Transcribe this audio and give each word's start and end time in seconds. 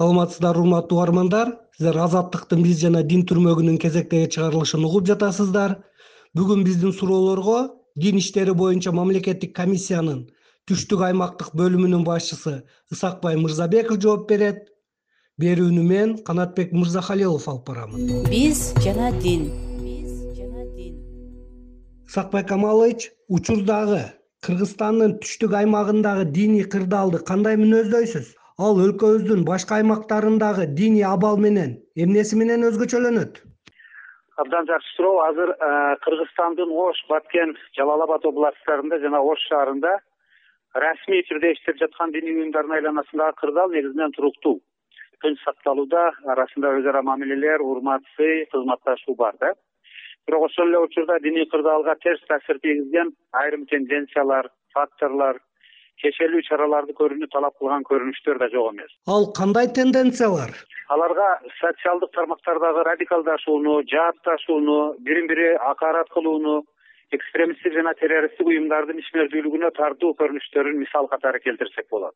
саламатсыздарбы 0.00 0.62
урматтуу 0.62 0.96
угармандар 0.96 1.50
сиздер 1.76 1.98
азаттыктын 2.00 2.62
биз 2.64 2.78
жана 2.80 3.02
дин 3.04 3.26
түрмөгүнүн 3.28 3.76
кезектеги 3.82 4.30
чыгарылышын 4.32 4.86
угуп 4.88 5.04
жатасыздар. 5.10 5.74
Бүгүн 6.32 6.62
биздин 6.64 6.94
суроолорго 6.96 7.58
дин 8.00 8.16
иштери 8.16 8.54
боюнча 8.56 8.94
мамлекеттик 8.96 9.52
комиссиянын 9.58 10.22
түштүк 10.70 11.04
аймактык 11.10 11.52
бөлүмүнүн 11.52 12.06
башчысы 12.08 12.62
ысакбай 12.96 13.36
мырзабеков 13.42 14.00
жооп 14.00 14.24
берет. 14.32 14.64
Берүүнү 15.36 15.84
мен 15.84 16.16
канатбек 16.24 16.72
мырзахалилов 16.72 17.44
алып 17.52 17.68
барамын. 17.68 18.24
Биз 18.32 18.72
жана 18.80 19.12
дин. 19.20 19.50
Биз 19.84 20.16
жана 20.32 20.64
дин 20.78 20.96
ысакбай 22.08 22.48
камалович 22.48 23.10
учурдагы 23.28 24.06
кыргызстандын 24.48 25.18
түштүк 25.20 25.60
аймагындагы 25.60 26.30
диний 26.32 26.64
кырдаалды 26.64 27.20
кандай 27.20 27.60
мүнөздөйсүз 27.60 28.36
ал 28.66 28.80
өлкөбүздүн 28.84 29.44
башка 29.48 29.78
аймактарындагы 29.80 30.66
диний 30.80 31.04
абал 31.14 31.38
менен 31.44 31.70
эмнеси 32.04 32.36
менен 32.40 32.66
өзгөчөлөнөт? 32.68 33.40
Абдан 34.42 34.66
жакшы 34.68 34.90
суроо. 34.96 35.20
Азыр 35.28 35.50
э, 35.52 35.96
кыргызстандын 36.04 36.70
ош 36.84 37.00
баткен 37.08 37.56
жалал 37.76 38.04
абад 38.04 38.26
областтарында 38.30 39.00
жана 39.04 39.20
ош 39.32 39.40
шаарында 39.48 39.94
расмий 40.84 41.24
түрдө 41.28 41.52
иштеп 41.54 41.80
жаткан 41.80 42.12
диний 42.12 42.36
уюмдардын 42.36 42.76
айланасындагы 42.78 43.40
кырдаал 43.40 43.72
негизинен 43.72 44.12
туруктуу. 44.16 44.60
Тынч 45.20 45.40
сакталууда 45.44 46.04
арасында 46.34 46.76
өз 46.78 46.88
ара 46.92 47.02
мамилелер 47.02 47.60
урмат 47.64 48.04
сый 48.16 48.46
кызматташуу 48.52 49.14
бар 49.16 49.36
да. 49.40 49.52
Бирок 50.26 50.48
ошол 50.48 50.68
эле 50.68 50.78
учурда 50.84 51.18
диний 51.20 51.48
кырдаалга 51.48 51.96
терс 52.04 52.20
таасир 52.28 52.58
тийгизген 52.60 53.12
айрым 53.32 53.66
тенденциялар 53.66 54.50
факторлор 54.72 55.40
кечелүү 56.02 56.42
чараларды 56.48 56.96
көрүүнү 57.00 57.30
талап 57.32 57.56
кылган 57.58 57.86
көрүнүштөр 57.90 58.40
да 58.42 58.50
жок 58.52 58.72
эмес. 58.72 58.92
Ал 59.06 59.30
кандай 59.36 59.70
тенденциялар 59.78 60.54
аларга 60.90 61.28
социалдык 61.60 62.10
тармактардагы 62.16 62.82
радикалдашууну 62.88 63.80
жаатташууну 63.92 64.78
бирин 65.06 65.28
бири 65.30 65.52
акаарат 65.72 66.08
кылууну 66.14 66.64
экстремисттик 67.16 67.74
жана 67.78 67.94
террористтик 68.00 68.46
уюмдардын 68.46 68.98
ишмердүүлүгүнө 69.02 69.70
тартуу 69.78 70.12
көрүнүштөрүн 70.20 70.80
мисал 70.82 71.08
катары 71.12 71.40
келтирсек 71.46 71.86
болот. 71.90 72.14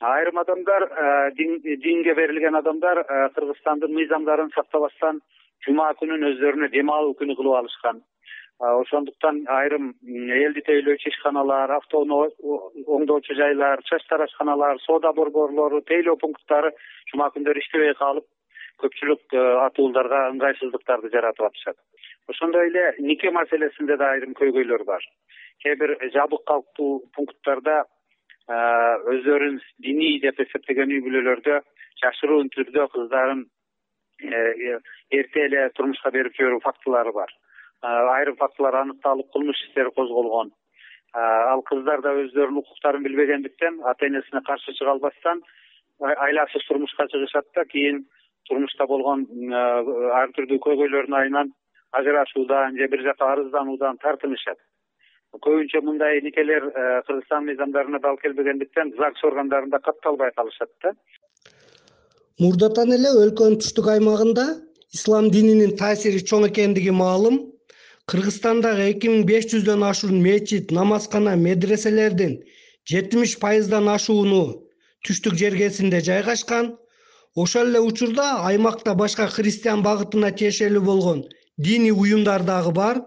Айрым 0.00 0.38
адамдар 0.38 0.82
э, 0.84 1.30
динге 1.36 2.14
берилген 2.14 2.56
адамдар 2.56 3.00
э, 3.00 3.28
кыргызстандын 3.36 3.94
мыйзамдарын 3.96 4.52
сактабастан 4.56 5.20
жума 5.64 5.92
күнүн 6.00 6.28
өздөрүнө 6.32 6.68
дем 6.72 6.92
алуу 6.92 7.16
күнү 7.20 7.36
кылып 7.36 7.60
алышкан 7.60 8.02
ошондуктан 8.58 9.42
айрым 9.52 9.90
элди 10.06 10.62
тейлөөчү 10.64 11.10
ишканалар 11.10 11.70
автоону 11.76 12.22
оңдоочу 12.96 13.36
жайлар 13.36 13.82
чач 13.84 14.06
тарашканалар 14.08 14.80
соода 14.86 15.12
борборлору 15.12 15.82
тейлөө 15.90 16.16
пункттары 16.22 16.72
жума 17.12 17.28
күндөрү 17.34 17.60
иштебей 17.60 17.92
калып 18.00 18.24
көпчүлүк 18.80 19.32
э, 19.32 19.42
атуулдарга 19.66 20.30
ыңгайсыздыктарды 20.32 21.10
жаратып 21.12 21.46
атышат. 21.48 21.76
Ошондой 22.28 22.68
эле 22.68 22.94
нике 22.98 23.30
маселесинде 23.30 23.96
да 23.96 24.10
айрым 24.12 24.34
көйгөйлөр 24.36 24.84
бар. 24.84 25.04
Кээ 25.64 25.76
бир 25.80 25.96
жабык 26.12 26.44
калктуу 26.48 27.06
пункттарда 27.16 27.82
э, 27.84 28.56
өздөрүн 29.16 29.60
диний 29.84 30.20
деп 30.20 30.40
эсептеген 30.40 30.92
үй 30.92 31.00
бүлөлөрдө 31.04 31.60
жашыруун 32.02 32.52
түрдө 32.56 32.88
кыздарын 32.92 33.46
э, 34.20 34.78
эрте 35.10 35.44
эле 35.48 35.68
турмушка 35.76 36.12
берип 36.12 36.36
жиберүү 36.36 36.64
фактылары 36.64 37.12
бар 37.16 37.32
айрым 37.82 38.36
фактылар 38.36 38.74
аныкталып 38.82 39.30
кылмыш 39.32 39.60
иштери 39.66 39.90
козголгон. 39.96 40.52
Ал 41.14 41.62
кыздар 41.62 42.02
да 42.02 42.12
өздөрүнүн 42.22 42.60
укуктарын 42.62 43.02
билбегендиктен 43.02 43.80
ата 43.84 44.06
энесине 44.06 44.42
каршы 44.44 44.72
чыга 44.78 44.90
албастан 44.92 45.42
айласыз 46.00 46.66
турмушка 46.68 47.06
чыгышат 47.08 47.46
да 47.54 47.64
кийин 47.64 48.04
турмушта 48.48 48.86
болгон 48.86 49.26
ар 50.20 50.28
түрдүү 50.36 50.58
көйгөйлөрдүн 50.66 51.18
айынан 51.20 51.52
ажырашуудан 51.92 52.76
же 52.76 52.88
бир 52.88 53.02
жака 53.02 53.32
арыздануудан 53.32 53.98
тартынышат. 54.02 54.58
Көбүнчө 55.36 55.82
мындай 55.84 56.20
никелер 56.22 56.70
кыргызстан 57.06 57.44
мыйзамдарына 57.44 58.00
дал 58.00 58.16
келбегендиктен 58.16 58.92
загс 58.98 59.24
органдарында 59.24 59.78
катталбай 59.78 60.30
калышат 60.36 60.70
да. 60.82 60.94
Мурдатан 62.40 62.92
эле 62.92 63.10
өлкөнүн 63.24 63.60
түштүк 63.60 63.88
аймагында 63.96 64.46
ислам 64.92 65.30
дининин 65.30 65.76
таасири 65.76 66.22
чоң 66.30 66.48
экендиги 66.48 66.92
маалым 67.02 67.38
кыргызстандагы 68.10 68.84
эки 68.92 69.10
миң 69.10 69.24
беш 69.28 69.48
жүздөн 69.52 69.82
ашуун 69.88 70.20
мечит 70.22 70.70
намазкана 70.76 71.32
медреселердин 71.46 72.36
жетимиш 72.90 73.32
пайыздан 73.42 73.88
ашууну 73.94 74.42
түштүк 75.06 75.34
жергесинде 75.40 76.00
жайгашкан. 76.08 76.76
Ошол 77.34 77.72
эле 77.72 77.80
учурда 77.84 78.28
аймакта 78.48 78.94
башка 78.94 79.26
христиан 79.26 79.82
багытына 79.82 80.30
тиешелүү 80.40 80.82
болгон 80.86 81.24
диний 81.58 81.92
уюмдар 81.92 82.46
дагы 82.46 82.72
бар. 82.78 83.02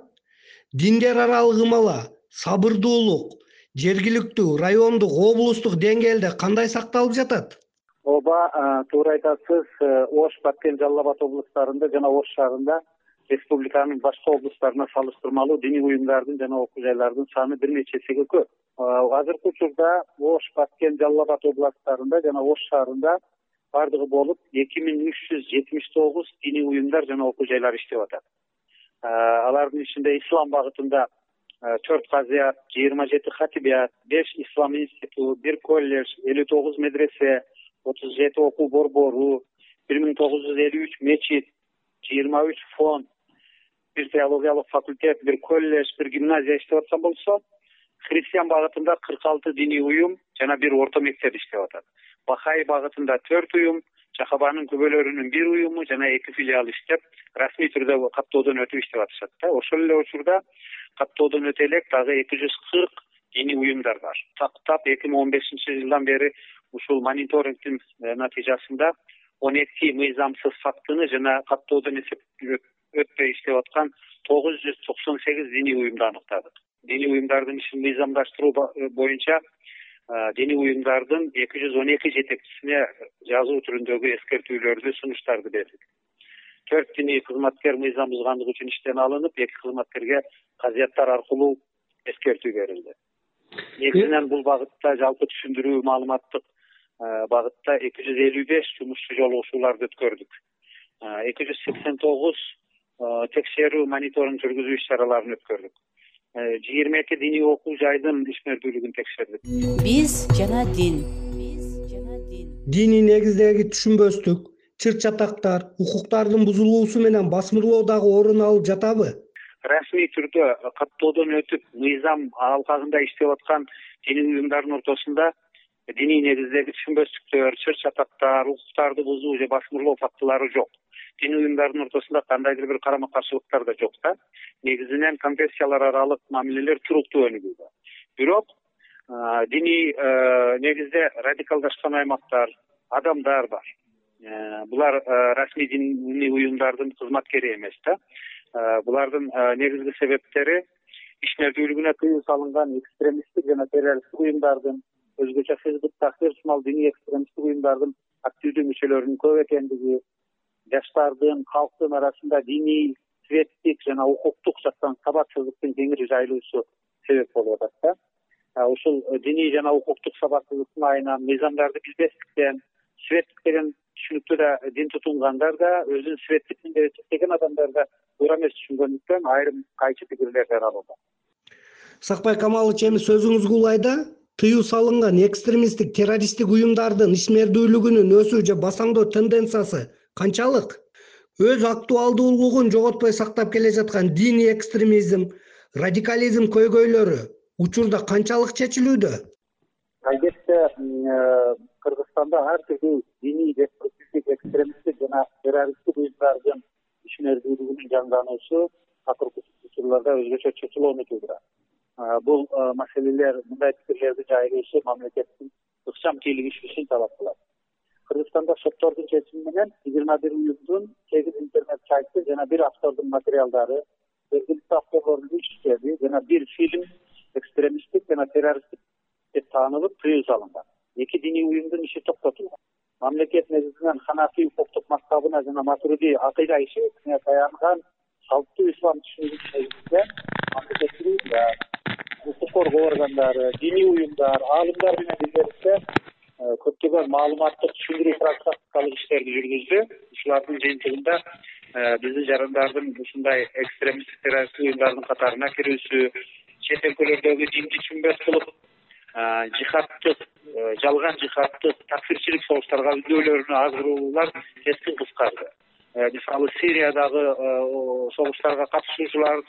Диндер 0.73 1.17
аралык 1.17 1.63
ымала 1.65 1.97
сабырдуулук 2.43 3.39
жергиликтүү 3.83 4.59
райондук 4.61 5.15
облустук 5.29 5.79
деңгээлде 5.81 6.35
кандай 6.43 6.69
сакталып 6.69 7.15
жатат? 7.17 7.57
Ооба 8.03 8.83
туура 8.91 9.15
айтасыз 9.17 9.65
э, 9.81 10.05
ош 10.11 10.35
баткен 10.43 10.77
жалал 10.77 11.01
абад 11.05 11.23
облустарында 11.25 11.89
жана 11.93 12.09
ош 12.19 12.29
шаарында 12.35 12.81
республиканын 13.29 13.99
башка 13.99 14.31
облустарына 14.31 14.87
салыштырмалуу 14.93 15.57
диний 15.61 15.81
уюмдардын 15.81 16.39
жана 16.39 16.61
окуу 16.65 16.83
жайлардын 16.83 17.27
саны 17.33 17.57
бир 17.61 17.69
нече 17.69 17.97
эсеге 17.97 18.25
көп 18.33 18.47
азыркы 19.19 19.49
учурда 19.49 20.03
ош 20.19 20.51
баткен 20.55 20.97
жалал 21.01 21.21
абад 21.25 21.45
областтарында 21.51 22.21
жана 22.25 22.41
ош 22.53 22.63
шаарында 22.69 23.17
баардыгы 23.73 24.07
болуп 24.07 24.39
эки 24.63 24.81
миң 24.81 25.01
үч 25.09 25.19
жүз 25.29 25.45
жетимиш 25.51 25.89
тогуз 25.93 26.29
диний 26.43 26.65
уюмдар 26.65 27.05
жана 27.05 27.27
окуу 27.27 27.45
жайлар 27.45 27.75
иштеп 27.75 28.01
атат. 28.01 28.23
Алардын 29.03 29.83
ичинде 29.83 30.17
ислам 30.17 30.49
багытында 30.49 31.05
төрт 31.85 32.07
казият 32.11 32.57
жыйырма 32.73 33.05
жети 33.11 33.29
хатибият 33.35 33.91
беш 34.05 34.33
ислам 34.45 34.75
институту 34.75 35.35
бир 35.43 35.59
колледж 35.63 36.15
элүү 36.23 36.45
тогуз 36.47 36.77
медресе 36.77 37.41
отуз 37.85 38.15
жети 38.15 38.39
окуу 38.39 38.69
борбору 38.69 39.43
бир 39.89 39.99
миң 39.99 40.15
тогуз 40.15 40.45
жүз 40.47 40.61
элүү 40.67 40.87
үч 40.87 40.99
мечит 41.01 41.49
жыйырма 42.07 42.45
үч 42.47 42.59
фонд 42.77 43.07
бир 43.99 44.09
теологиялык 44.15 44.67
факультет 44.71 45.23
бир 45.23 45.37
колледж 45.43 45.89
бир 45.99 46.09
гимназия 46.09 46.57
иштеп 46.57 46.79
аткан 46.83 47.01
болсо 47.01 47.39
христиан 48.07 48.47
багытында 48.47 48.95
кырк 49.05 49.25
алты 49.25 49.53
диний 49.53 49.81
уюм 49.81 50.17
жана 50.39 50.57
бир 50.57 50.73
орто 50.73 51.01
мектеп 51.01 51.35
иштеп 51.35 51.61
атат. 51.65 51.83
Бахай 52.27 52.63
багытында 52.65 53.17
төрт 53.27 53.53
уюм 53.59 53.81
жакабанын 54.17 54.67
күбөлөрүнүн 54.71 55.29
бир 55.35 55.47
уюму 55.51 55.85
жана 55.89 56.07
эки 56.15 56.31
филиал 56.37 56.69
иштеп 56.71 57.03
расмий 57.35 57.71
түрдө 57.75 57.99
каттоодон 58.15 58.63
өтүп 58.63 58.83
иштеп 58.83 59.03
атышат 59.03 59.31
да. 59.41 59.51
Ошол 59.51 59.83
эле 59.85 59.99
учурда 59.99 60.39
каттоодон 61.01 61.51
өтө 61.51 61.67
элек 61.67 61.91
дагы 61.91 62.21
эки 62.21 62.39
жүз 62.39 62.55
кырк 62.71 63.03
диний 63.35 63.59
уюмдар 63.59 63.99
бар. 63.99 64.17
Тактап 64.39 64.87
эки 64.87 65.07
миң 65.07 65.25
он 65.25 65.35
бешинчи 65.35 65.79
жылдан 65.81 66.05
бери 66.05 66.31
ушул 66.71 67.01
мониторингдин 67.01 67.79
э, 67.79 68.15
натыйжасында 68.15 68.93
он 69.41 69.55
эки 69.55 69.91
мыйзамсыз 69.91 70.55
фактыны 70.63 71.07
жана 71.07 71.41
каттоодон 71.47 71.99
өтпөй 72.93 73.33
иштеп 73.33 73.59
аткан 73.61 73.91
тогуз 74.27 74.57
жүз 74.63 74.77
токсон 74.85 75.19
сегиз 75.25 75.49
диний 75.53 75.75
уюмду 75.75 76.05
аныктадык. 76.05 76.53
Диний 76.83 77.09
уюмдардын 77.11 77.59
ишин 77.59 77.81
мыйзамдаштыруу 77.81 78.53
э, 78.75 78.89
боюнча 78.89 79.39
э, 79.39 80.33
диний 80.37 80.57
уюмдардын 80.57 81.29
эки 81.33 81.63
жүз 81.63 81.77
он 81.81 81.89
эки 81.95 82.11
жетекчисине 82.15 82.85
жазуу 83.29 83.59
түрүндөгү 83.67 84.13
эскертүүлөрдү 84.17 84.93
сунуштарды 84.99 85.49
бердик. 85.49 85.81
Төрт 86.69 86.93
диний 86.97 87.21
кызматкер 87.25 87.77
мыйзам 87.81 88.09
бузгандык 88.13 88.53
үчүн 88.53 88.71
иштен 88.73 89.01
алынып 89.05 89.37
эки 89.37 89.55
кызматкерге 89.63 90.21
казыяттар 90.63 91.15
аркылуу 91.17 91.57
эскертүү 92.05 92.53
берилди. 92.53 92.93
Негизинен 93.79 94.29
бул 94.29 94.43
багытта 94.43 94.95
жалпы 95.01 95.25
түшүндүрүү 95.25 95.81
маалыматтык 95.89 96.43
э, 96.43 97.25
багытта 97.33 97.77
эки 97.89 98.05
жүз 98.07 98.23
элүү 98.29 98.45
беш 98.53 98.71
жумушчу 98.77 99.19
жолугушууларды 99.19 99.89
өткөрдүк. 99.89 100.41
Эки 101.31 101.45
жүз 101.47 101.61
сексен 101.63 101.95
тогуз 101.97 102.39
текшерүү 102.99 103.85
мониторинг 103.87 104.41
жүргүзүү 104.43 104.75
иш 104.75 104.85
чараларын 104.89 105.35
өткөрдүк. 105.37 105.73
Э, 106.35 106.59
жыйырма 106.65 106.99
эки 107.01 107.15
диний 107.17 107.41
окуу 107.41 107.75
жайдын 107.79 108.21
ишмердүүлүгүн 108.33 108.93
текшердик. 108.93 109.41
Биз 109.81 110.27
жана 110.37 110.65
дин. 110.77 110.99
Биз 111.37 111.65
жана 111.89 112.19
дин. 112.29 112.51
Диний 112.67 113.01
негиздеги 113.01 113.69
түшүнбөстүк 113.71 114.45
чыр 114.83 114.99
чатактар 115.03 115.65
укуктардын 115.79 116.45
бузулуусу 116.45 117.01
менен 117.01 117.31
басмырлоо 117.33 117.81
дагы 117.87 118.11
орун 118.19 118.43
алып 118.45 118.67
жатабы? 118.69 119.15
Расмий 119.63 120.07
түрдө 120.15 120.53
каттоодон 120.77 121.33
өтүп 121.41 121.63
мыйзам 121.73 122.29
алкагында 122.51 123.01
иштеп 123.07 123.33
аткан 123.33 123.65
диний 124.07 124.27
уюмдардын 124.35 124.77
ортосунда 124.79 125.31
диний 125.97 126.21
негиздеги 126.27 126.75
түшүнбөстүктөр 126.77 127.57
чыр 127.63 127.79
чатактар 127.81 128.47
укуктарды 128.53 129.03
бузуу 129.07 129.37
же 129.41 129.47
басмырлоо 129.51 129.97
фактылары 129.99 130.51
жок 130.53 130.69
диний 131.21 131.37
уюмдардын 131.37 131.81
ортосунда 131.81 132.21
кандайдыр 132.27 132.67
бир 132.67 132.79
карама 132.79 133.07
каршылыктар 133.07 133.65
да 133.65 133.73
жок 133.79 133.93
да. 134.03 134.13
Негизинен 134.63 135.17
конфессиялар 135.17 135.83
аралык 135.83 136.19
мамилелер 136.29 136.79
туруктуу 136.87 137.27
өнүгүүдө. 137.27 137.67
Бирок 138.17 138.47
диний 139.49 139.93
негизде 140.59 141.09
радикалдашкан 141.23 141.95
аймактар 141.95 142.49
адамдар 142.89 143.47
бар. 143.47 143.65
Булар 144.67 145.01
расмий 145.35 145.67
диний 145.67 146.29
уюмдардын 146.29 146.91
кызматкери 146.91 147.55
эмес 147.55 147.75
да. 147.85 147.97
Булардын 148.85 149.31
негизги 149.57 149.93
себептери 149.99 150.61
ишмердүүлүгүнө 151.25 151.93
тыюу 151.99 152.21
салынган 152.27 152.77
экстремисттик 152.77 153.45
жана 153.51 153.67
террористтик 153.73 154.19
уюмдардын 154.19 154.79
өзгөчө 155.19 155.57
ушмал 156.29 156.63
диний 156.63 156.89
экстремисттик 156.89 157.43
уюмдардын 157.43 157.93
активдүү 158.29 158.63
мүчөлөрүнүн 158.69 159.19
көп 159.23 159.41
экендиги 159.43 159.99
жаштардын 160.73 161.43
калктын 161.53 161.95
арасында 161.99 162.41
диний 162.51 162.93
светтик 163.27 163.81
жана 163.87 164.07
укуктук 164.13 164.61
жактан 164.65 164.95
сабатсыздыктын 165.05 165.75
кеңири 165.77 166.07
жайылуусу 166.13 166.65
себеп 167.07 167.33
болуп 167.33 167.61
атат 167.63 167.73
да. 167.83 168.65
Ушул 168.65 169.03
диний 169.25 169.51
жана 169.55 169.73
укуктук 169.73 170.15
сабатсыздыктын 170.21 170.89
айынан 170.91 171.25
мыйзамдарды 171.29 171.79
билбестиктен 171.85 172.61
светтик 173.07 173.45
деген 173.45 173.73
түшүнүктү 173.99 174.37
да 174.39 174.49
дин 174.75 174.89
тутунгандар 174.93 175.57
да 175.59 175.71
өзүн 175.87 176.17
светтикмин 176.25 176.73
деп 176.73 176.91
эсептеген 176.91 177.35
адамдар 177.35 177.71
да 177.75 177.85
туура 178.17 178.37
эмес 178.39 178.55
түшүнгөндүктөн 178.59 179.27
айрым 179.35 179.63
кайчы 179.81 180.07
пикирлер 180.09 180.47
жаралууда 180.51 180.97
сакбай 182.09 182.37
камалович 182.39 182.83
эми 182.89 183.01
сөзүңүзгө 183.03 183.55
улайда 183.59 183.95
тыюу 184.41 184.63
салынган 184.63 185.19
экстремисттик 185.27 185.93
террористтик 185.95 186.51
уюмдардын 186.55 187.15
ишмердүүлүгүнүн 187.17 188.13
өсүү 188.21 188.45
же 188.49 188.55
басаңдоо 188.65 189.09
тенденциясы 189.15 189.85
канчалык? 190.19 190.77
Өз 191.39 191.63
актуалдуулугун 191.63 192.71
жоготпой 192.71 193.13
сактап 193.13 193.51
келе 193.53 193.71
жаткан 193.71 194.13
диний 194.13 194.51
экстремизм 194.53 195.29
радикализм 195.83 196.49
көйгөйлөрү 196.55 197.19
учурда 197.65 198.01
канчалык 198.11 198.51
чечилүүдө? 198.59 199.11
Албетте 200.11 200.57
кыргызстанда 201.85 202.43
ар 202.53 202.65
түрдүү 202.67 202.99
диний 203.23 203.53
экстремисттик 203.55 204.99
жана 204.99 205.23
террористтик 205.43 205.97
уюмдардын 205.97 206.63
ишмердүүлүгүнүн 207.09 207.91
жандануусу 207.93 208.67
акыркы 209.13 209.43
учурларда 209.69 210.15
өзгөчө 210.21 210.51
чочулоону 210.59 211.05
туудурат 211.09 212.23
бул 212.27 212.47
маселелер 212.81 213.41
мындай 213.45 213.73
пикирлерди 213.87 214.27
жайылуусу 214.29 214.81
мамлекеттин 214.85 215.51
ыкчам 215.91 216.19
кийлигишүүсүн 216.25 216.87
талап 216.91 217.15
кылат 217.17 217.37
кыргызстанда 218.09 218.55
соттордун 218.61 219.07
чечими 219.07 219.43
менен 219.45 219.71
жыйырма 219.85 220.17
бир 220.17 220.33
уюмдун 220.33 220.89
сегиз 221.09 221.35
интернет 221.39 221.81
сайты 221.87 222.23
жана 222.27 222.45
бир 222.45 222.63
автордун 222.65 223.09
материалдары 223.09 223.83
жергиликтүү 224.33 224.77
авторлордун 224.77 225.39
үч 225.39 225.49
китеби 225.55 225.97
жана 226.01 226.21
бир 226.31 226.45
фильм 226.55 226.83
экстремисттик 227.35 228.03
жана 228.09 228.25
террористтик 228.33 228.79
деп 229.33 229.49
таанылып 229.53 229.95
тыюу 230.01 230.23
салынган. 230.25 230.65
Эки 230.95 231.19
диний 231.19 231.43
уюмдун 231.43 231.85
иши 231.85 232.01
токтотулган. 232.01 232.57
Мамлекет 232.99 233.49
негизинен 233.49 233.99
ханафий 233.99 234.47
укуктук 234.47 234.85
мактабына 234.89 235.43
жана 235.43 235.63
матруди 235.63 236.13
акыйда 236.13 236.57
ишенимине 236.63 237.19
таянган 237.25 237.81
салттуу 238.27 238.69
ислам 238.69 238.99
мамлекеттик 240.55 241.21
укук 242.25 242.51
коргоо 242.51 242.87
органдары 242.87 243.51
диний 243.61 243.85
уюмдар 243.85 244.41
аалымдар 244.55 244.99
менен 244.99 245.15
биргеликте 245.19 245.73
көптөгөн 246.39 247.09
маалыматтык 247.11 247.73
түшүндүрүү 247.77 248.17
профилактикалык 248.21 248.93
иштерди 248.99 249.35
жүргүздү. 249.35 249.79
Ушулардын 250.15 250.61
жыйынтыгында 250.63 251.15
э, 251.19 251.97
биздин 252.03 252.27
жарандардын 252.29 252.93
ушундай 253.05 253.45
экстремисттик 253.63 254.23
террористтик 254.23 254.65
уюмдардын 254.65 255.07
катарына 255.09 255.51
кирүүсү 255.57 256.03
чет 256.67 256.89
өлкөлөрдөгү 256.91 257.51
динди 257.55 257.75
түшүнбөс 257.75 258.25
кылып 258.25 258.49
жихадтык 259.59 260.19
э, 260.21 260.75
жалган 260.83 261.17
жихадтык 261.21 261.85
такфирчилик 261.91 262.43
согуштарга 262.45 262.95
үндөөлөрүнө 262.97 263.57
азгыруулар 263.65 264.31
кескин 264.63 264.95
кыскарды. 264.95 265.45
э, 265.45 265.58
мисалы 265.95 266.49
сириядагы 266.59 267.19
э, 267.19 268.09
согуштарга 268.15 268.65
катышуучулар 268.67 269.41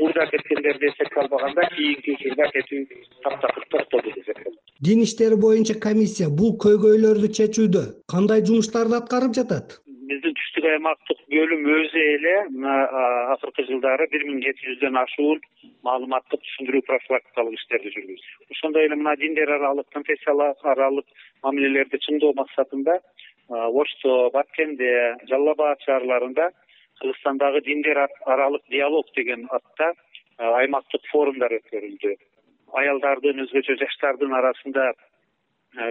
мурда 0.00 0.26
кеткендерди 0.26 0.86
эсепке 0.86 1.20
албаганда 1.20 1.68
кийинки 1.74 2.14
учурда 2.14 2.46
кетүү 2.54 2.84
таптакыр 3.24 3.64
токтоду 3.70 4.12
десек 4.14 4.38
болот 4.44 4.58
дин 4.80 5.02
иштери 5.02 5.34
боюнча 5.34 5.74
комиссия 5.74 6.28
бул 6.30 6.54
көйгөйлөрдү 6.64 7.28
чечүүдө 7.38 7.82
кандай 8.06 8.44
жумуштарды 8.46 8.94
аткарып 9.00 9.34
жатат? 9.34 9.80
Биздин 10.08 10.34
түштүк 10.38 10.68
аймактык 10.70 11.18
бөлүм 11.34 11.66
өзү 11.74 12.04
эле 12.14 12.36
мына 12.54 12.76
акыркы 13.34 13.66
жылдары 13.66 14.06
бир 14.12 14.22
миң 14.28 14.38
жети 14.46 14.70
жүздөн 14.70 15.00
ашуун 15.02 15.42
маалыматтык 15.88 16.40
түшүндүрүү 16.46 16.82
профилактикалык 16.86 17.58
иштерди 17.58 17.92
жүргүздү 17.96 18.54
ошондой 18.54 18.86
эле 18.86 19.00
мына 19.02 19.16
диндер 19.20 19.50
аралык 19.58 19.90
конфессиялар 19.98 20.54
аралык 20.62 21.10
мамилелерди 21.42 22.00
чыңдоо 22.06 22.32
максатында 22.38 23.00
ош 23.48 23.94
то 24.02 24.30
баткенде 24.34 25.16
жалал 25.28 25.52
абад 25.54 25.80
шаарларында 25.86 26.50
кыргызстандагы 27.00 27.60
диндер 27.62 27.98
аралык 28.26 28.62
диалог 28.68 29.06
деген 29.16 29.48
атта 29.50 29.92
аймактык 30.38 31.02
форумдар 31.10 31.52
өткөрүлдү. 31.58 32.16
Аялдардын 32.78 33.40
өзгөчө 33.44 33.78
жаштардын 33.80 34.34
арасында 34.34 34.92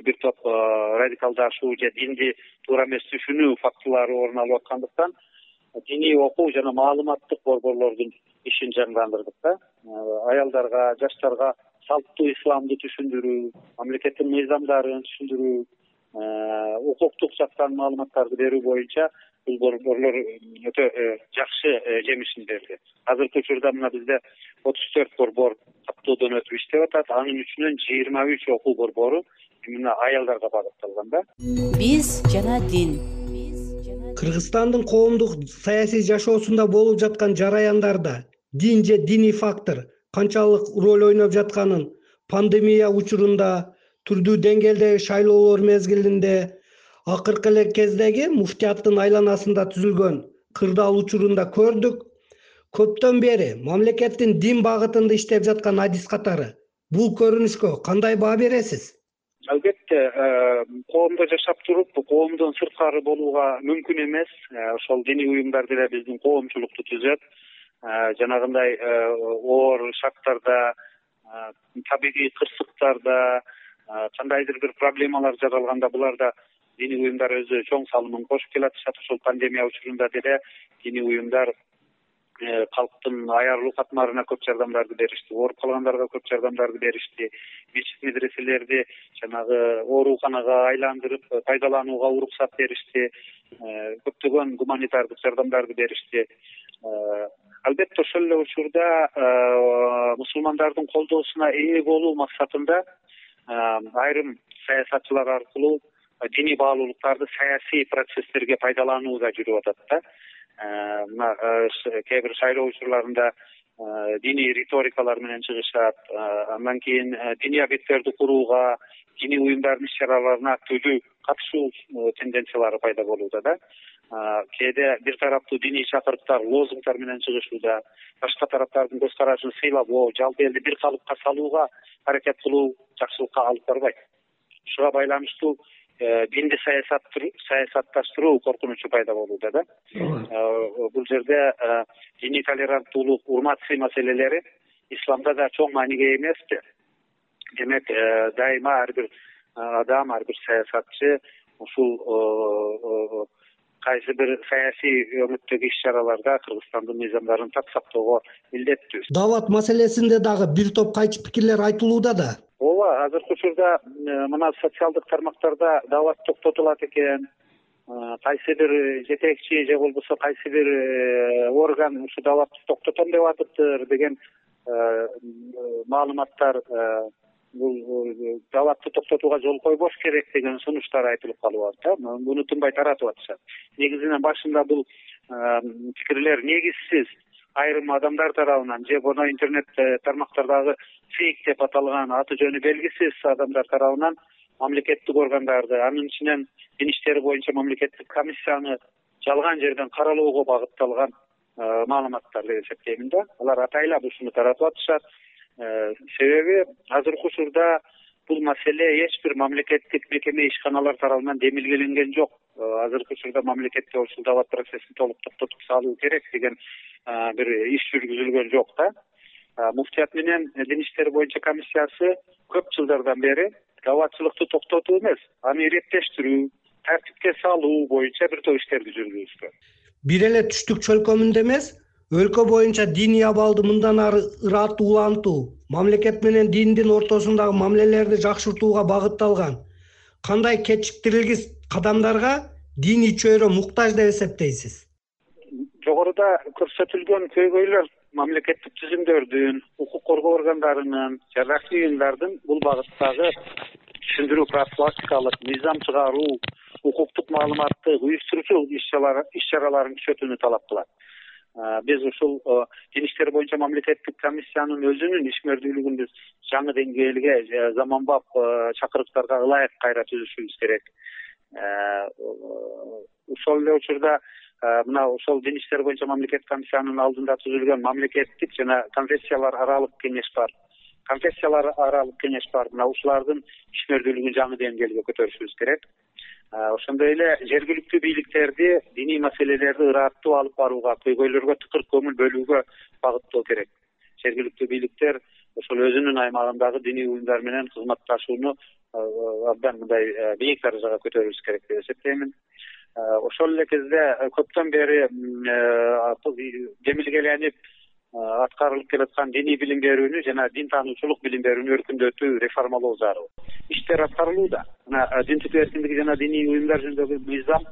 бир 0.06 0.18
топ 0.21 0.45
радикалдашуу 1.01 1.75
же 1.80 1.92
динди 1.95 2.33
туура 2.68 2.86
эмес 2.86 3.04
түшүнүү 3.12 3.57
фактылары 3.62 4.13
орун 4.13 4.39
алып 4.44 4.62
аткандыктан 4.62 5.13
диний 5.88 6.15
окуу 6.15 6.51
жана 6.51 6.71
маалыматтык 6.71 7.39
борборлордун 7.45 8.12
ишин 8.45 8.71
жандандырдык 8.75 9.36
да. 9.44 9.57
Аялдарга 10.30 10.95
жаштарга 11.00 11.53
салттуу 11.88 12.30
исламды 12.31 12.77
түшүндүрүү 12.83 13.51
мамлекеттин 13.77 14.31
мыйзамдарын 14.31 15.03
түшүндүрүү 15.07 15.65
укуктук 16.13 17.31
жактан 17.38 17.75
маалыматтарды 17.75 18.38
берүү 18.39 18.62
боюнча 18.63 19.09
бул 19.48 19.57
борборлор 19.59 20.15
өтө 20.69 20.88
жакшы 21.36 21.74
жемишин 22.07 22.45
берди. 22.45 22.77
Азыркы 23.06 23.39
учурда 23.39 23.71
мына 23.71 23.89
бизде 23.94 24.19
отуз 24.63 24.88
төрт 24.95 25.12
борбор 25.18 25.56
каттоодон 25.88 26.39
өтүп 26.39 26.56
иштеп 26.59 26.88
атат. 26.88 27.12
Анын 27.12 27.42
ичинен 27.44 27.77
жыйырма 27.88 28.25
үч 28.33 28.48
окуу 28.50 28.75
борбору 28.75 29.24
именно 29.68 29.94
аялдарга 30.07 30.50
багытталган 30.50 31.09
да. 31.09 31.24
Биз 31.80 32.24
жана 32.33 32.60
дин. 32.71 32.98
Кыргызстандын 34.18 34.83
коомдук 34.83 35.38
саясий 35.48 36.01
жашоосунда 36.01 36.68
болуп 36.68 37.00
жаткан 37.00 37.36
жараяндарда 37.36 38.25
дин 38.51 38.83
же 38.83 38.98
диний 38.98 39.31
фактор 39.31 39.86
канчалык 40.12 40.63
роль 40.75 41.03
ойноп 41.03 41.31
жатканын 41.31 41.94
пандемия 42.27 42.89
учурунда 42.89 43.75
түрдүү 44.07 44.38
деңгээлдеги 44.45 45.04
шайлоолор 45.06 45.63
мезгилинде 45.69 46.36
акыркы 47.15 47.51
эле 47.54 47.63
кездеги 47.77 48.27
муфтияттын 48.33 49.00
айланасында 49.04 49.68
түзүлгөн 49.74 50.22
кырдаал 50.60 51.00
учурунда 51.01 51.48
көрдүк. 51.58 52.03
Көптөн 52.77 53.20
бери 53.24 53.50
мамлекеттин 53.63 54.38
дин 54.43 54.63
багытында 54.65 55.15
иштеп 55.15 55.46
жаткан 55.48 55.79
адис 55.84 56.08
катары 56.12 56.50
бул 56.93 57.13
көрүнүшкө 57.20 57.77
кандай 57.88 58.17
баа 58.24 58.36
бересиз? 58.39 58.93
Албетте 59.48 60.00
э, 60.12 60.65
коомдо 60.91 61.27
жашап 61.31 61.62
туруп 61.63 61.96
коомдон 62.10 62.53
сырткары 62.60 63.01
болууга 63.01 63.60
мүмкүн 63.63 64.03
эмес. 64.03 64.31
Э, 64.51 64.74
ошол 64.75 65.03
диний 65.08 65.29
уюмдар 65.31 65.67
деле 65.67 65.88
биздин 65.93 66.20
коомчулукту 66.20 66.84
түзөт. 66.91 67.24
Э, 67.84 68.13
жанагындай 68.20 68.75
оор 68.84 69.88
шарттарда 70.01 70.74
табигый 71.88 72.31
кырсыктарда 72.36 73.41
кандайдыр 74.17 74.60
бир 74.62 74.74
проблемалар 74.79 75.38
жаралганда 75.41 75.89
буларда 75.89 76.32
диний 76.77 77.00
уюмдар 77.01 77.32
өзү 77.41 77.63
чоң 77.70 77.88
салымын 77.91 78.25
кошуп 78.29 78.51
келатышат. 78.53 78.98
Ушул 79.03 79.20
пандемия 79.24 79.65
учурунда 79.65 80.10
деле 80.13 80.39
диний 80.84 81.01
уюмдар 81.01 81.53
Э, 82.39 82.67
калктын 82.70 83.24
аярлуу 83.34 83.72
катмарына 83.74 84.22
көп 84.29 84.44
жардамдарды 84.46 84.94
беришти 84.94 85.34
ооруп 85.34 85.58
калгандарга 85.58 86.06
көп 86.13 86.27
жардамдарды 86.29 86.77
беришти 86.77 87.32
мечит 87.74 88.03
медреселерди 88.03 88.84
жанагы 89.22 89.58
ооруканага 89.82 90.60
айландырып 90.67 91.25
э, 91.32 91.41
пайдаланууга 91.48 92.12
уруксат 92.20 92.53
беришти 92.60 93.08
э, 93.08 93.96
көптөгөн 94.06 94.53
гуманитардык 94.62 95.17
жардамдарды 95.24 95.74
беришти. 95.74 96.27
Албетте 97.63 98.03
ошол 98.03 98.27
эле 98.27 98.36
учурда 98.38 98.86
мусулмандардын 100.20 100.86
колдоосуна 100.94 101.50
ээ 101.50 101.82
болуу 101.82 102.13
максатында 102.22 102.84
айрым 103.48 104.38
саясатчылар 104.66 105.30
аркылуу 105.30 105.80
диний 106.36 106.56
баалуулуктарды 106.56 107.25
саясий 107.38 107.86
процесстерге 107.86 108.58
пайдалануу 108.62 109.20
да 109.20 109.32
жүрүп 109.32 109.60
атат 109.62 109.77
да. 109.89 110.01
Мына 111.12 111.36
кээ 112.10 112.22
бир 112.22 112.34
шайлоо 112.36 112.68
учурларында 112.68 113.32
диний 114.24 114.54
риторикалар 114.54 115.20
менен 115.20 115.42
чыгышат 115.42 115.96
андан 116.56 116.80
кийин 116.80 117.16
диний 117.44 117.63
объекттерди 117.63 118.12
курууга 118.18 118.77
диний 119.22 119.39
уюмдардын 119.39 119.86
иш 119.86 119.98
чараларына 120.00 120.58
активдүү 120.58 121.00
катышуу 121.27 121.70
тенденциялары 122.20 122.80
пайда 122.80 123.04
болууда 123.04 123.42
да 123.42 123.58
кээде 124.09 124.97
бир 125.03 125.17
тараптуу 125.19 125.59
диний 125.59 125.85
чакырыктар 125.85 126.41
лозунгтар 126.41 126.97
менен 126.97 127.19
чыгышууда 127.19 127.81
башка 128.21 128.47
тараптардын 128.47 128.99
көз 128.99 129.15
карашын 129.17 129.51
сыйлабоо 129.59 130.11
жалпы 130.17 130.43
элди 130.43 130.59
бир 130.59 130.75
калыпка 130.81 131.15
салууга 131.23 131.67
аракет 132.05 132.37
кылуу 132.43 132.75
жакшылыкка 132.99 133.41
алып 133.41 133.65
барбайт. 133.67 133.95
Ушуга 134.65 134.91
байланыштуу 134.91 135.57
динди 135.99 136.57
саясатташтыруу 137.47 138.39
коркунучу 138.39 138.89
пайда 138.89 139.13
болууда 139.13 139.51
да. 139.51 139.63
Ооба. 139.95 140.89
Бул 140.93 141.05
жерде 141.09 141.53
диний 142.21 142.43
толеранттуулук 142.43 143.21
урмат 143.25 143.59
сый 143.67 143.77
маселелери 143.77 144.41
исламда 144.89 145.33
да 145.33 145.49
чоң 145.57 145.73
мааниге 145.73 146.15
эмеспи 146.15 146.59
демек 147.57 147.87
дайыма 148.37 148.83
ар 148.83 148.93
бир 148.93 149.09
адам 149.55 150.11
ар 150.11 150.23
бир 150.23 150.35
саясатчы 150.45 151.19
ушул 151.59 153.27
кайсы 153.88 154.13
бир 154.20 154.34
саясий 154.50 155.06
өңүттөгү 155.24 155.70
иш 155.70 155.79
чараларда 155.84 156.38
кыргызстандын 156.46 157.00
мыйзамдарын 157.01 157.51
так 157.56 157.70
сактоого 157.74 158.20
милдеттүү. 158.56 159.08
Даават 159.15 159.50
маселесинде 159.53 160.20
дагы 160.20 160.50
бир 160.60 160.74
топ 160.75 160.94
кайчы 160.98 161.24
пикирлер 161.24 161.63
айтылууда 161.70 162.13
да. 162.22 162.29
Ооба 162.60 163.06
азыркы 163.06 163.38
учурда 163.38 163.77
мына 164.34 164.51
социалдык 164.62 165.08
тармактарда 165.10 165.82
даават 165.89 166.17
токтотулат 166.27 166.84
экен. 166.84 167.27
Кайсы 168.24 168.56
бир 168.60 168.72
жетекчи 169.08 169.65
же 169.65 169.77
болбосо 169.77 170.15
кайсы 170.20 170.50
бир 170.50 170.67
э, 170.67 171.50
орган 171.50 172.01
ушу 172.03 172.22
дааватты 172.22 172.60
токтотом 172.67 173.12
деп 173.12 173.24
атыптыр 173.24 173.86
деген 173.88 174.17
э, 174.65 175.08
маалыматтар 175.88 176.58
э, 176.58 177.10
бул 177.54 178.13
дааватты 178.54 178.89
токтотууга 178.92 179.39
жол 179.39 179.60
койбош 179.60 179.96
керек 180.04 180.32
деген 180.34 180.60
сунуштар 180.60 181.06
айтылып 181.13 181.39
калып 181.42 181.70
атат 181.70 182.00
да 182.00 182.18
муну 182.18 182.44
тынбай 182.44 182.72
таратып 182.72 183.10
атышат 183.10 183.39
негизинен 183.77 184.22
башында 184.22 184.63
бул 184.63 184.86
пикирлер 185.27 186.44
негизсиз. 186.44 187.08
Айрым 187.54 187.92
адамдар 187.92 188.34
тарабынан 188.34 188.86
же 188.86 189.00
боно 189.01 189.30
интернет 189.32 189.66
э, 189.77 189.98
тармактардагы 190.04 190.75
фейк 191.18 191.39
деп 191.46 191.62
аталган 191.62 192.12
аты 192.12 192.36
жөнү 192.38 192.62
белгисиз 192.62 193.13
адамдар 193.24 193.66
тарабынан 193.72 194.16
мамлекеттик 194.60 195.16
органдарды 195.16 195.80
анын 195.82 196.06
ичинен 196.06 196.48
дин 196.80 196.89
иштери 196.89 197.20
боюнча 197.20 197.54
мамлекеттик 197.54 198.08
комиссияны 198.08 198.77
жалган 199.25 199.60
жерден 199.60 199.89
каралоого 199.89 200.44
багытталган 200.46 201.10
э, 201.10 201.86
маалыматтар 201.88 202.46
деп 202.46 202.63
эсептеймин 202.63 203.10
да. 203.10 203.25
Алар 203.39 203.63
атайлап 203.66 204.06
ушуну 204.06 204.32
таратып 204.32 204.68
атышат 204.68 205.01
себеби 205.57 206.65
азыркы 206.89 207.27
учурда 207.27 207.79
бул 208.27 208.41
маселе 208.41 209.05
эч 209.05 209.19
бир 209.23 209.35
мамлекеттик 209.35 210.09
мекеме 210.11 210.47
ишканалар 210.47 210.97
тарабынан 210.97 211.39
демилгеленген 211.39 212.13
жок. 212.13 212.31
Азыркы 212.57 213.13
учурда 213.13 213.41
мамлекетте 213.41 213.99
ушул 213.99 214.23
даават 214.23 214.49
процессин 214.49 214.93
толук 214.95 215.17
токтотуп 215.23 215.61
салуу 215.67 215.95
керек 215.95 216.23
деген 216.33 216.57
бир 217.37 217.47
иш 217.73 217.89
жүргүзүлгөн 217.93 218.51
жок 218.51 218.73
да. 218.77 218.91
Муфтият 219.73 220.13
менен 220.13 220.51
дин 220.55 220.81
иштери 220.81 221.09
боюнча 221.09 221.39
комиссиясы 221.39 222.15
көп 222.53 222.69
жылдардан 222.75 223.19
бери 223.21 223.49
дааватчылыкты 223.85 224.45
токтотуу 224.51 224.99
эмес 224.99 225.19
аны 225.41 225.67
иреттештирүү 225.67 226.49
тартипке 226.87 227.33
салуу 227.41 227.87
боюнча 227.87 228.27
бир 228.31 228.41
топ 228.45 228.59
иштерди 228.59 228.93
жүргүзүшкөн 228.97 229.53
бир 230.11 230.25
эле 230.29 230.43
түштүк 230.51 230.83
чөлкөмүндө 230.87 231.43
эмес 231.45 231.71
өлкө 232.07 232.45
боюнча 232.47 232.85
диний 232.87 233.23
абалды 233.27 233.63
мындан 233.67 233.99
ары 233.99 234.21
ыраттуу 234.47 234.85
улантуу 234.91 235.39
мамлекет 235.69 236.23
менен 236.23 236.47
диндин 236.51 236.89
ортосундагы 236.89 237.51
мамилелерди 237.51 238.21
жакшыртууга 238.23 238.83
багытталган. 238.87 239.57
Кандай 240.23 240.63
кечиктирилгис 240.63 241.41
кадамдарга 241.67 242.47
диний 242.77 243.11
чөйрө 243.11 243.49
муктаж 243.51 243.91
деп 243.99 244.13
эсептейсиз? 244.13 244.87
Жогоруда 245.83 246.29
көрсөтүлгөн 246.55 247.27
көйгөйлөр 247.35 247.91
мамлекеттик 248.15 248.73
түзүмдөрдүн 248.79 249.59
укук 249.77 250.03
коргоо 250.07 250.37
органдарынын 250.39 251.19
расмий 251.35 251.87
уюмдардын 251.87 252.39
бул 252.47 252.63
багыттагы 252.63 253.33
түшүндүрүү 254.07 254.47
профилактикалык 254.53 255.37
мыйзам 255.43 255.83
чыгаруу 255.83 256.39
укуктук 256.83 257.35
маалыматтык 257.35 257.99
уюштуруучу 257.99 258.63
иш 258.79 259.51
чараларын 259.51 259.99
күчөтүүнү 259.99 260.39
талап 260.39 260.63
кылат 260.71 260.87
биз 261.89 262.03
ушул 262.11 262.39
дин 262.95 263.05
иштери 263.05 263.31
боюнча 263.35 263.57
мамлекеттик 263.57 264.17
комиссиянын 264.21 264.83
өзүнүн 264.91 265.29
ишмердүүлүгүн 265.33 265.99
биз 266.01 266.11
жаңы 266.51 266.75
деңгээлге 266.77 267.71
заманбап 267.79 268.25
чакырыктарга 268.81 269.41
ылайык 269.45 269.73
кайра 269.81 270.05
түзүшүбүз 270.11 270.57
керек. 270.61 270.91
Ошол 273.37 273.63
эле 273.63 273.73
учурда 273.79 274.19
Э, 274.63 274.81
мына 274.85 275.05
ошол 275.05 275.41
дин 275.41 275.57
иштери 275.57 275.83
боюнча 275.85 276.07
мамлекеттик 276.09 276.49
комиссиянын 276.49 276.97
алдында 277.03 277.35
түзүлгөн 277.43 277.83
мамлекеттик 277.83 278.55
жана 278.57 278.79
конфессиялар 278.95 279.53
аралык 279.53 279.93
кеңеш 280.01 280.31
бар. 280.35 280.49
Конфессиялар 281.09 281.69
аралык 281.77 282.17
кеңеш 282.23 282.47
бар. 282.53 282.71
Мына 282.73 282.87
ушулардын 282.89 283.43
ишмердүүлүгүн 283.77 284.33
жаңы 284.39 284.57
деңгээлге 284.63 285.03
көтөрүшүбүз 285.09 285.53
керек. 285.61 285.85
э, 285.85 286.06
ошондой 286.51 287.12
эле 287.12 287.27
жергиликтүү 287.50 288.00
бийликтерди 288.00 288.70
диний 288.96 289.20
маселелерди 289.20 289.89
ыраттуу 289.92 290.36
алып 290.39 290.56
барууга 290.58 290.96
көйгөйлөргө 291.04 291.56
тыкыр 291.63 291.84
көңүл 291.92 292.16
бөлүүгө 292.22 292.62
багыттоо 293.04 293.44
керек. 293.44 293.70
Жергиликтүү 294.24 294.68
бийликтер 294.68 295.20
ошол 295.60 295.84
өзүнүн 295.89 296.18
аймагындагы 296.24 296.80
диний 296.86 297.08
уюмдар 297.08 297.42
менен 297.42 297.68
кызматташууну 297.74 298.56
абдан 299.51 299.82
мындай 299.82 300.36
бийик 300.39 300.63
даражага 300.63 301.01
көтөрүбүз 301.04 301.42
керек 301.46 301.63
деп 301.68 301.84
эсептеймин. 301.84 302.32
Ошол 302.96 303.54
эле 303.54 303.66
кезде 303.66 304.04
көптөн 304.38 304.72
бери 304.72 305.04
демилгеленип 306.88 307.56
аткарылып 308.13 308.89
келаткан 308.89 309.31
диний 309.31 309.57
билим 309.59 309.81
берүүнү 309.83 310.23
жана 310.25 310.47
дин 310.55 310.69
таануучулук 310.71 311.19
билим 311.23 311.41
берүүнү 311.43 311.73
өркүндөтүү 311.77 312.39
реформалоо 312.39 312.95
зарыл. 312.95 313.27
Иштер 313.69 314.01
аткарылууда. 314.01 314.63
Мына 314.87 315.23
дин 315.27 315.39
тутуу 315.39 315.61
эркиндиги 315.61 315.97
жана 315.99 316.15
диний 316.15 316.47
уюмдар 316.47 316.81
жөнүндөгү 316.85 317.19
мыйзам 317.27 317.67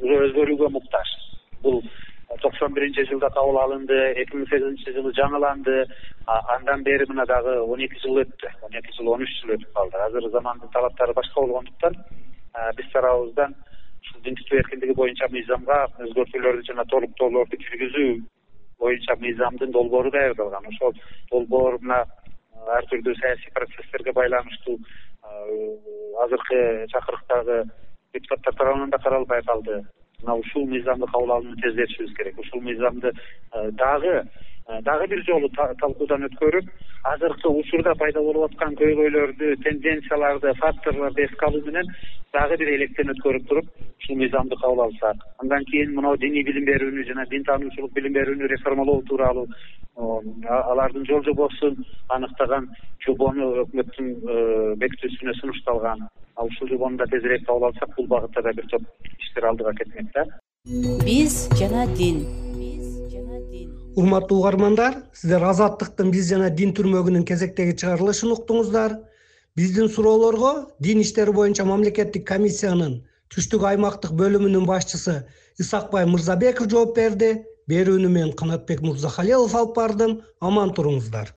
уже 0.00 0.16
өзгөрүүгө 0.28 0.70
муктаж. 0.72 1.12
Бул 1.62 1.82
токсон 2.40 2.72
биринчи 2.72 3.04
жылда 3.10 3.28
кабыл 3.36 3.60
алынды 3.60 3.98
эки 4.24 4.36
миң 4.36 4.48
сегизинчи 4.48 4.96
жылы 4.96 5.12
жаңыланды 5.20 5.84
андан 6.56 6.82
бери 6.82 7.04
мына 7.08 7.26
дагы 7.26 7.60
он 7.60 7.80
эки 7.80 8.00
жыл 8.00 8.24
өттү. 8.24 8.48
Он 8.62 8.72
эки 8.72 8.96
жыл 8.96 9.12
он 9.12 9.22
үч 9.22 9.36
жыл 9.42 9.56
өтүп 9.58 9.72
калды. 9.74 10.00
Азыр 10.08 10.30
замандын 10.30 10.72
талаптары 10.72 11.12
башка 11.12 11.40
болгондуктан 11.40 11.96
биз 12.76 12.92
тарабыбыздан 12.92 13.54
ушул 14.00 14.22
дин 14.24 14.34
тутуу 14.36 14.58
эркиндиги 14.58 14.96
боюнча 14.96 15.28
мыйзамга 15.28 15.84
өзгөртүүлөрдү 16.06 16.70
жана 16.72 16.84
толуктоолорду 16.88 17.56
киргизүү 17.56 18.22
боюнча 18.82 19.16
мыйзамдын 19.20 19.70
долбоору 19.70 20.10
даярдалган. 20.10 20.66
Ошол 20.66 20.94
долбоор 21.30 21.78
мына 21.80 22.02
ар 22.76 22.84
түрдүү 22.90 23.14
саясий 23.20 23.54
процесстерге 23.54 24.12
байланыштуу 24.12 24.78
азыркы 26.24 26.86
чакырыктагы 26.92 27.64
депутаттар 28.12 28.54
тарабынан 28.54 28.90
да 28.90 28.98
каралбай 28.98 29.42
калды. 29.42 29.82
Мына 30.22 30.36
ушул 30.42 30.66
мыйзамды 30.66 31.06
кабыл 31.06 31.32
алууну 31.32 31.56
тездетишибиз 31.62 32.14
керек. 32.16 32.38
Ушул 32.38 32.60
мыйзамды 32.60 33.12
дагы 33.72 34.22
дагы 34.68 35.06
бир 35.08 35.22
жолу 35.26 35.48
талкуудан 35.56 36.26
өткөрүп 36.28 36.68
азыркы 37.12 37.48
учурда 37.48 37.94
пайда 37.98 38.22
болуп 38.22 38.50
аткан 38.50 38.74
көйгөйлөрдү 38.78 39.56
тенденцияларды 39.64 40.54
факторлорду 40.60 41.22
эске 41.24 41.46
алуу 41.46 41.62
менен 41.66 41.88
дагы 42.32 42.56
бир 42.60 42.74
электен 42.76 43.10
өткөрүп 43.14 43.48
туруп 43.48 43.66
ушул 44.02 44.16
мыйзамды 44.16 44.56
кабыл 44.56 44.84
алсак. 44.86 45.16
Андан 45.38 45.64
кийин 45.64 45.94
мынау 45.94 46.16
диний 46.16 46.44
билим 46.44 46.64
берүүнү 46.64 47.06
жана 47.08 47.26
дин 47.30 47.44
таануучулук 47.44 47.92
билим 47.92 48.12
берүүнү 48.12 48.48
реформалоо 48.54 49.02
тууралуу 49.08 49.46
алардын 49.96 51.06
жол 51.06 51.24
жобосун 51.24 51.84
аныктаган 52.08 52.68
жобону 53.04 53.50
өкмөттүн 53.64 54.08
э, 54.08 54.74
бекитүүсүнө 54.80 55.34
сунушталган. 55.40 56.06
Ушул 56.42 56.68
жобону 56.68 56.96
да 56.96 57.06
тезирээк 57.06 57.46
кабыл 57.46 57.68
алсак 57.68 57.94
бул 57.96 58.06
багытта 58.06 58.42
да 58.42 58.52
бир 58.52 58.66
топ 58.70 58.82
иштер 59.18 59.44
алдыга 59.44 59.74
кетмек 59.74 60.12
да. 60.14 60.24
Биз 61.04 61.48
жана 61.58 61.86
дин 61.98 62.24
урматтуу 63.96 64.38
угармандар 64.40 64.94
сиздер 65.12 65.44
азаттыктын 65.44 66.10
биз 66.14 66.30
жана 66.32 66.48
дин 66.60 66.72
түрмөгүнүн 66.76 67.26
кезектеги 67.28 67.74
чыгарылышын 67.82 68.32
уктуңуздар. 68.34 68.96
Биздин 69.56 69.90
суроолорго 69.92 70.52
дин 70.80 71.02
иштери 71.02 71.34
боюнча 71.36 71.66
мамлекеттик 71.68 72.24
комиссиянын 72.28 72.96
түштүк 73.34 73.66
аймактык 73.68 74.16
бөлүмүнүн 74.16 74.66
башчысы 74.70 75.18
исакбай 75.60 76.08
мырзабеков 76.08 76.72
жооп 76.72 76.96
берди. 76.96 77.32
Берүүнү 77.68 78.08
мен 78.10 78.32
канатбек 78.32 78.80
мырзахалилов 78.82 79.54
алып 79.54 79.76
бардым. 79.76 80.18
Аман 80.40 80.72
туруңуздар 80.74 81.30